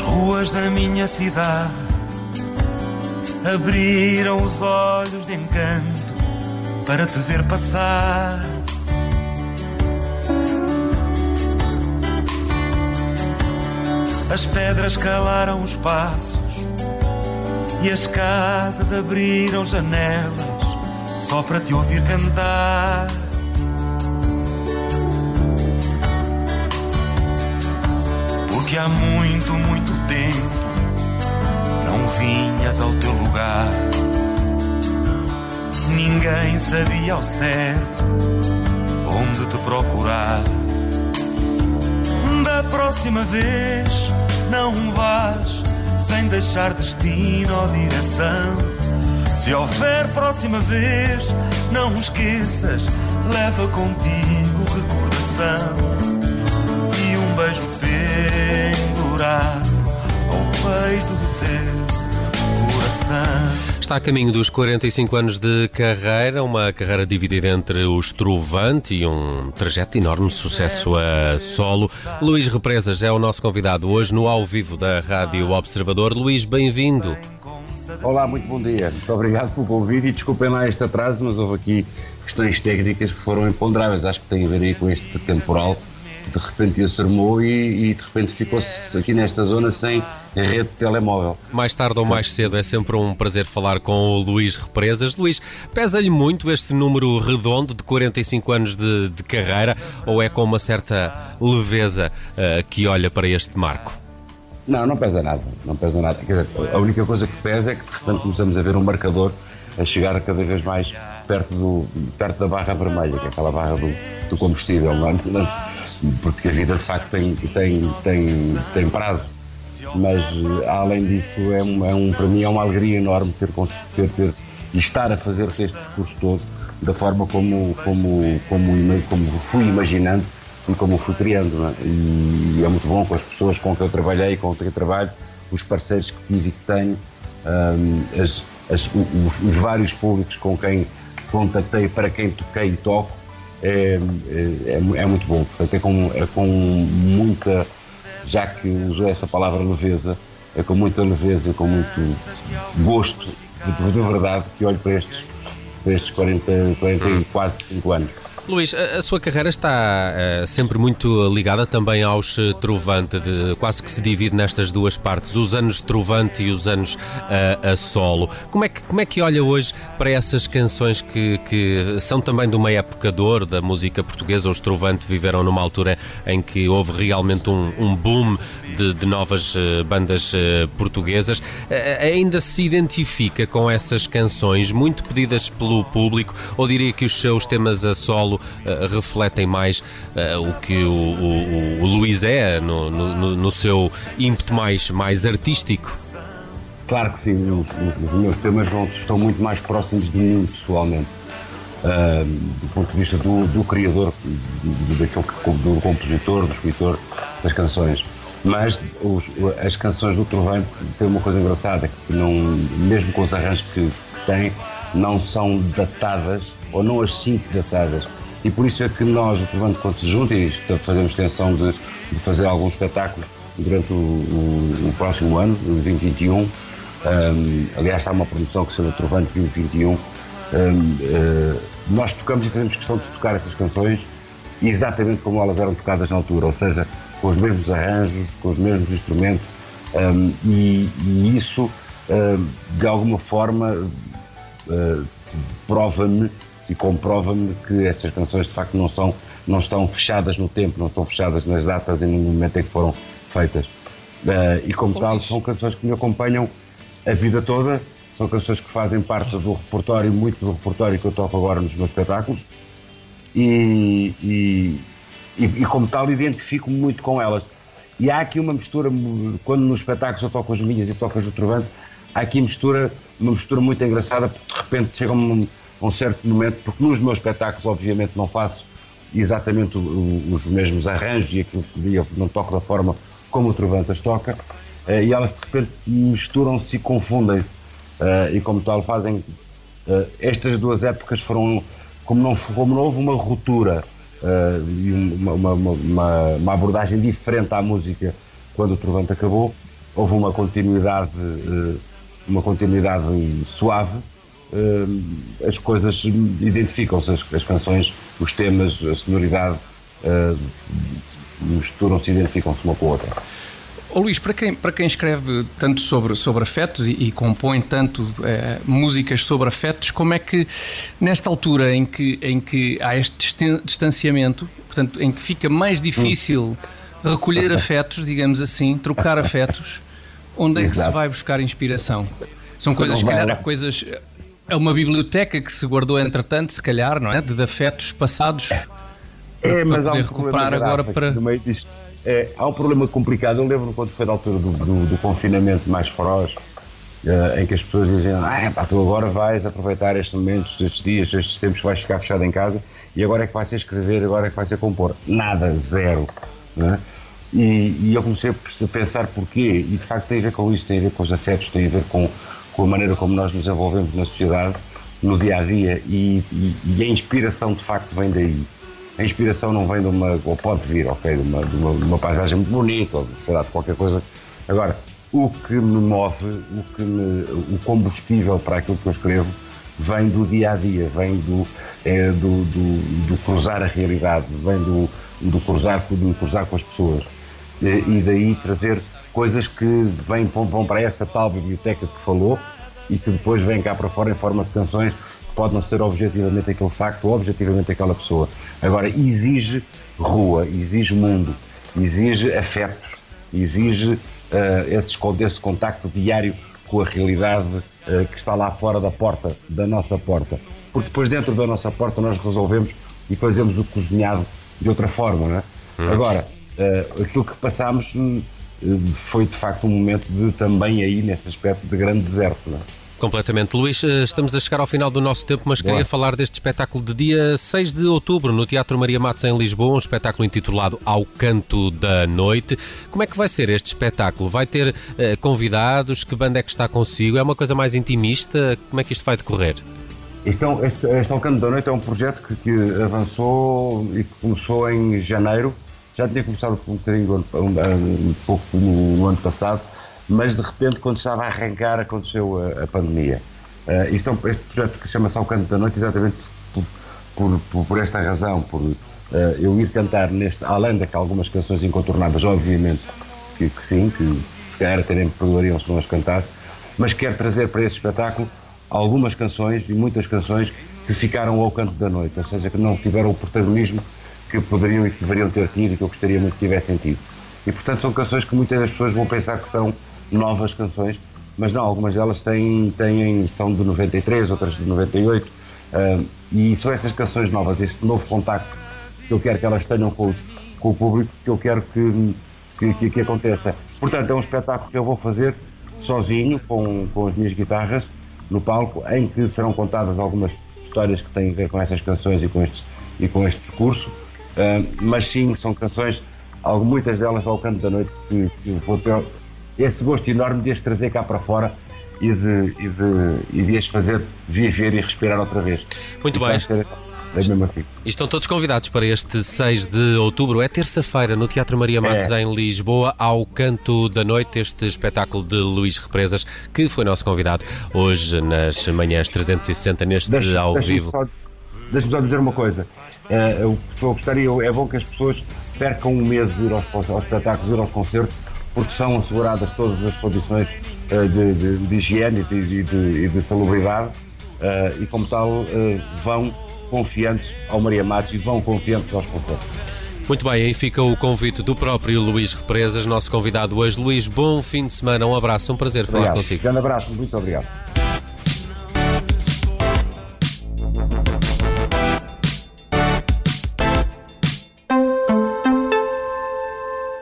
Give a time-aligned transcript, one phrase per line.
[0.00, 1.86] ruas da minha cidade
[3.54, 6.14] abriram os olhos de encanto
[6.86, 8.40] para te ver passar.
[14.32, 16.66] As pedras calaram os passos
[17.82, 20.66] e as casas abriram janelas
[21.18, 23.25] só para te ouvir cantar.
[28.66, 30.50] Porque há muito, muito tempo
[31.84, 33.68] não vinhas ao teu lugar.
[35.90, 38.02] Ninguém sabia ao certo
[39.06, 40.42] onde te procurar.
[42.42, 44.12] Da próxima vez,
[44.50, 45.62] não vás
[46.00, 48.56] sem deixar destino ou direção.
[49.36, 51.32] Se houver próxima vez,
[51.70, 52.88] não esqueças,
[53.32, 56.16] leva contigo recordação
[57.36, 59.68] beijo pendurado
[60.30, 63.76] ao peito do teu coração.
[63.78, 69.06] Está a caminho dos 45 anos de carreira, uma carreira dividida entre o Estrovante e
[69.06, 71.90] um trajeto de enorme sucesso a solo.
[72.22, 76.14] Luís Represas é o nosso convidado hoje no ao vivo da Rádio Observador.
[76.14, 77.14] Luís, bem-vindo.
[78.02, 78.90] Olá, muito bom dia.
[78.90, 81.86] Muito obrigado pelo convite e desculpem lá este atraso, mas houve aqui
[82.22, 84.06] questões técnicas que foram imponderáveis.
[84.06, 85.76] Acho que tem a ver aí com este temporal
[86.32, 90.02] de repente ia armou e, e de repente ficou-se aqui nesta zona sem
[90.34, 91.36] rede de telemóvel.
[91.52, 95.16] Mais tarde ou mais cedo é sempre um prazer falar com o Luís Represas.
[95.16, 95.40] Luís,
[95.72, 100.58] pesa-lhe muito este número redondo de 45 anos de, de carreira ou é com uma
[100.58, 103.92] certa leveza uh, que olha para este marco?
[104.66, 106.18] Não, não pesa nada, não pesa nada.
[106.26, 109.32] Quer dizer, a única coisa que pesa é que repente começamos a ver um marcador
[109.78, 110.92] a chegar cada vez mais
[111.26, 111.86] perto, do,
[112.18, 114.92] perto da barra vermelha, que é aquela barra do, do combustível.
[114.94, 115.75] Não é?
[116.22, 119.28] Porque a vida de facto tem, tem, tem, tem prazo.
[119.94, 120.34] Mas
[120.66, 123.48] além disso, é um, é um, para mim é uma alegria enorme ter,
[123.94, 124.34] ter, ter
[124.74, 126.40] e estar a fazer este percurso todo
[126.82, 130.24] da forma como, como, como, como fui imaginando
[130.68, 131.66] e como fui criando.
[131.66, 131.84] É?
[131.84, 135.10] E é muito bom com as pessoas com quem eu trabalhei, com quem trabalho,
[135.50, 136.98] os parceiros que tive e que tenho,
[137.46, 140.86] um, as, as, os, os vários públicos com quem
[141.30, 143.10] contactei, para quem toquei e toco
[143.66, 145.44] é, é, é, muito bom.
[145.44, 147.66] Portanto, é com, é com muita,
[148.26, 150.16] já que usou essa palavra leveza,
[150.56, 152.16] é com muita leveza, com muito
[152.84, 155.24] gosto de, de verdade que olho para estes,
[155.82, 158.10] para estes 40, 40 e quase 5 anos.
[158.48, 163.56] Luís, a, a, sua carreira está uh, sempre muito ligada também aos uh, Trovante, de,
[163.56, 167.74] quase que se divide nestas duas partes, os anos Trovante e os anos uh, a
[167.74, 168.30] solo.
[168.52, 172.48] Como é, que, como é que olha hoje para essas canções que, que são também
[172.48, 174.48] de uma época de ouro da música portuguesa?
[174.48, 178.38] Os Trovante viveram numa altura em que houve realmente um, um boom
[178.76, 180.32] de, de novas bandas
[180.76, 181.42] portuguesas.
[182.00, 187.46] ainda se identifica com essas canções muito pedidas pelo público ou diria que os seus
[187.46, 192.90] temas a solo uh, refletem mais uh, o que o, o, o Luís é no,
[192.90, 195.96] no, no, seu ímpeto mais, mais artístico.
[196.86, 197.66] Claro que sim, os,
[198.04, 201.08] os meus temas vão, estão muito mais próximos de mim pessoalmente.
[201.84, 206.98] Uh, do ponto de vista do, do criador, do, do, compositor, do escritor
[207.42, 208.04] das canções.
[208.46, 209.24] Mas os,
[209.64, 210.66] as canções do Trovante
[210.98, 213.90] têm uma coisa engraçada, que não, mesmo com os arranjos que
[214.24, 214.52] têm,
[214.94, 218.06] não são datadas, ou não as sinto datadas
[218.46, 221.72] e por isso é que nós, o Trovante, quando se junta, e fazemos intenção de,
[221.72, 226.38] de fazer alguns espetáculos durante o, o, o próximo ano, 2021.
[226.42, 226.48] Um,
[227.76, 229.90] aliás, está uma produção que se chama Trovante 2021.
[229.90, 234.06] Um, uh, nós tocamos e fazemos questão de tocar essas canções
[234.62, 236.86] exatamente como elas eram tocadas na altura, ou seja,
[237.20, 239.46] com os mesmos arranjos, com os mesmos instrumentos,
[239.92, 241.70] um, e, e, isso,
[242.78, 243.72] de alguma forma,
[244.68, 245.04] uh,
[245.66, 246.30] prova-me
[246.68, 249.14] e comprova-me que essas canções de facto não são
[249.46, 252.68] não estão fechadas no tempo, não estão fechadas nas datas e no momento em que
[252.68, 252.92] foram
[253.28, 253.66] feitas.
[253.66, 256.48] Uh, e como tal, são canções que me acompanham
[257.06, 257.80] a vida toda,
[258.16, 261.74] são canções que fazem parte do repertório, muito do repertório que eu toco agora nos
[261.74, 262.44] meus espetáculos,
[263.34, 264.80] e, e,
[265.38, 267.46] e, e como tal identifico-me muito com elas.
[268.00, 268.90] E há aqui uma mistura,
[269.44, 271.66] quando nos espetáculos eu toco as minhas e tocas o trovante,
[272.14, 272.90] há aqui mistura,
[273.20, 275.46] uma mistura muito engraçada, porque de repente chega um
[275.80, 278.64] um certo momento, porque nos meus espetáculos, obviamente, não faço
[279.14, 282.96] exatamente os mesmos arranjos e aquilo que eu não toco da forma
[283.30, 284.36] como o Trovantas toca,
[284.86, 287.54] eh, e elas de repente misturam-se e confundem-se,
[288.00, 289.22] eh, e como tal fazem.
[289.86, 291.62] Eh, estas duas épocas foram,
[292.04, 293.84] como não, como não houve uma ruptura
[294.22, 298.14] e uma, uma, uma, uma, abordagem diferente à música
[298.54, 299.54] quando o Trovante acabou,
[299.94, 301.12] houve uma continuidade,
[302.26, 303.04] uma continuidade
[303.44, 303.98] suave.
[305.46, 309.58] As coisas identificam-se, as, as, canções, os temas, a sonoridade
[311.40, 313.22] misturam-se, identificam-se uma com a outra.
[313.90, 318.06] Oh, Luís, para quem, para quem escreve tanto sobre, sobre afetos e, e compõe tanto
[318.22, 320.46] é, músicas sobre afetos, como é que
[321.00, 323.34] nesta altura em que, em que há este
[323.64, 326.56] distanciamento, portanto, em que fica mais difícil
[327.02, 329.80] recolher afetos, digamos assim, trocar afetos,
[330.36, 330.90] onde é que Exato.
[330.90, 332.06] se vai buscar inspiração?
[332.58, 333.84] São coisas, se calhar, coisas.
[334.48, 337.20] É uma biblioteca que se guardou entretanto, se calhar, não é?
[337.20, 338.48] De afetos passados.
[339.42, 341.10] É, mas para poder recuperar agora para.
[341.10, 341.68] No meio disto
[342.06, 343.38] é, há um problema complicado.
[343.38, 346.34] Eu lembro quando foi da altura do, do, do confinamento mais feroz,
[347.04, 350.82] uh, em que as pessoas diziam: Ah, pá, tu agora vais aproveitar estes momentos, estes
[350.82, 352.62] dias, estes tempos que vais ficar fechado em casa
[352.94, 354.94] e agora é que vai ser escrever, agora é que vai ser compor.
[355.06, 356.08] Nada, zero.
[356.56, 356.78] Né?
[357.34, 360.64] E, e eu comecei a pensar porquê, e de facto tem a ver com isso,
[360.64, 362.08] tem a ver com os afetos, tem a ver com,
[362.56, 364.56] com a maneira como nós nos envolvemos na sociedade,
[365.02, 368.36] no dia a dia, e, e, e a inspiração de facto vem daí
[368.98, 371.84] a inspiração não vem de uma, ou pode vir, ok, de uma, de uma, de
[371.84, 374.02] uma paisagem muito bonita, ou de qualquer coisa.
[374.48, 374.76] Agora,
[375.12, 377.24] o que me move, o, que me,
[377.54, 379.26] o combustível para aquilo que eu escrevo,
[379.78, 381.46] vem do dia a dia, vem do,
[381.84, 384.88] é, do, do, do, cruzar a realidade, vem do,
[385.20, 387.04] do, cruzar, do cruzar com as pessoas.
[387.60, 388.80] E daí trazer
[389.16, 389.64] coisas que
[390.06, 392.38] vêm, vão, para essa tal biblioteca que falou
[392.90, 394.92] e que depois vêm cá para fora em forma de canções
[395.34, 398.28] pode não ser objetivamente aquele facto ou objetivamente aquela pessoa.
[398.60, 399.64] Agora, exige
[399.98, 401.34] rua, exige mundo,
[401.80, 402.96] exige afetos,
[403.32, 403.98] exige uh,
[404.68, 406.34] esse, esse contacto diário
[406.66, 410.38] com a realidade uh, que está lá fora da porta, da nossa porta.
[410.74, 412.70] Porque depois, dentro da nossa porta, nós resolvemos
[413.08, 414.26] e fazemos o cozinhado
[414.60, 415.42] de outra forma, não é?
[415.78, 415.92] Hum.
[415.92, 416.28] Agora,
[416.58, 417.94] uh, aquilo que passámos
[418.94, 422.86] foi de facto um momento de também aí, nesse aspecto, de grande deserto, é?
[422.98, 423.54] Completamente.
[423.54, 425.74] Luís, eh, estamos a chegar ao final do nosso tempo, mas Boa.
[425.74, 429.74] queria falar deste espetáculo de dia 6 de outubro no Teatro Maria Matos em Lisboa,
[429.74, 432.58] um espetáculo intitulado Ao Canto da Noite.
[432.90, 434.30] Como é que vai ser este espetáculo?
[434.30, 434.74] Vai ter uh,
[435.20, 436.04] convidados?
[436.04, 437.18] Que banda é que está consigo?
[437.18, 438.56] É uma coisa mais intimista?
[438.70, 439.56] Como é que isto vai decorrer?
[440.24, 444.14] Então, este, este Ao Canto da Noite é um projeto que, que, avançou e que
[444.22, 445.54] começou em janeiro.
[445.96, 449.60] Já tinha começado um bocadinho um, pouco no, no ano passado
[450.08, 453.20] mas de repente, quando estava a arrancar, aconteceu a, a pandemia.
[453.66, 456.16] Uh, isto é um, este projeto que chama-se Ao Canto da Noite, exatamente
[456.52, 456.64] por,
[457.16, 458.76] por, por, por esta razão, por uh,
[459.40, 462.82] eu ir cantar neste, além de que algumas canções incontornáveis, obviamente
[463.36, 466.30] que, que sim, que se calhar até nem me perdoariam se não as cantasse,
[466.78, 468.28] mas quero trazer para esse espetáculo
[468.70, 470.52] algumas canções e muitas canções
[470.86, 473.82] que ficaram ao canto da noite, ou seja, que não tiveram o protagonismo
[474.30, 476.98] que poderiam e que deveriam ter tido e que eu gostaria muito que tivessem tido.
[477.46, 479.72] E portanto são canções que muitas das pessoas vão pensar que são
[480.10, 480.98] novas canções,
[481.38, 486.72] mas não, algumas delas têm, têm, são de 93, outras de 98, uh, e são
[486.72, 488.56] essas canções novas, este novo contacto
[489.06, 490.24] que eu quero que elas tenham com, os,
[490.58, 492.14] com o público, que eu quero que,
[492.58, 493.54] que, que, que, aconteça.
[493.78, 495.34] Portanto, é um espetáculo que eu vou fazer
[495.78, 497.88] sozinho, com, com as minhas guitarras,
[498.28, 500.34] no palco, em que serão contadas algumas
[500.64, 502.64] histórias que têm a ver com essas canções e com este,
[502.98, 503.90] e com este percurso,
[504.80, 506.02] mas sim, são canções,
[506.62, 509.02] muitas delas ao canto da noite, que, que vou ter
[509.58, 511.52] esse gosto enorme de as trazer cá para fora
[512.00, 515.66] e de, e de, e de as fazer viver e respirar outra vez.
[516.02, 516.38] Muito bem.
[517.14, 517.64] É mesmo assim.
[517.84, 522.20] Estão todos convidados para este 6 de outubro, é terça-feira, no Teatro Maria Matos, é.
[522.20, 527.42] em Lisboa, ao Canto da Noite, este espetáculo de Luís Represas, que foi nosso convidado
[527.72, 531.08] hoje nas manhãs 360, neste deixa, ao deixa vivo.
[531.72, 532.66] Deixa-me só dizer uma coisa.
[533.08, 535.24] É, eu, eu gostaria, é bom que as pessoas
[535.58, 538.16] percam o medo de ir aos, aos espetáculos, ir aos concertos,
[538.54, 540.56] porque são asseguradas todas as condições
[540.90, 543.88] uh, de, de, de, higiene e de, de, de salubridade
[544.40, 545.44] uh, e, como tal,
[546.02, 546.34] vão
[546.70, 549.46] confiantes ao Maria Matos e vão confiantes aos concertos.
[550.08, 553.78] Muito bem, aí fica o convite do próprio Luís Represas, nosso convidado hoje.
[553.80, 556.04] Luís, bom fim de semana, um abraço, um prazer obrigado.
[556.04, 556.42] falar consigo.
[556.42, 557.65] Grande abraço, muito obrigado.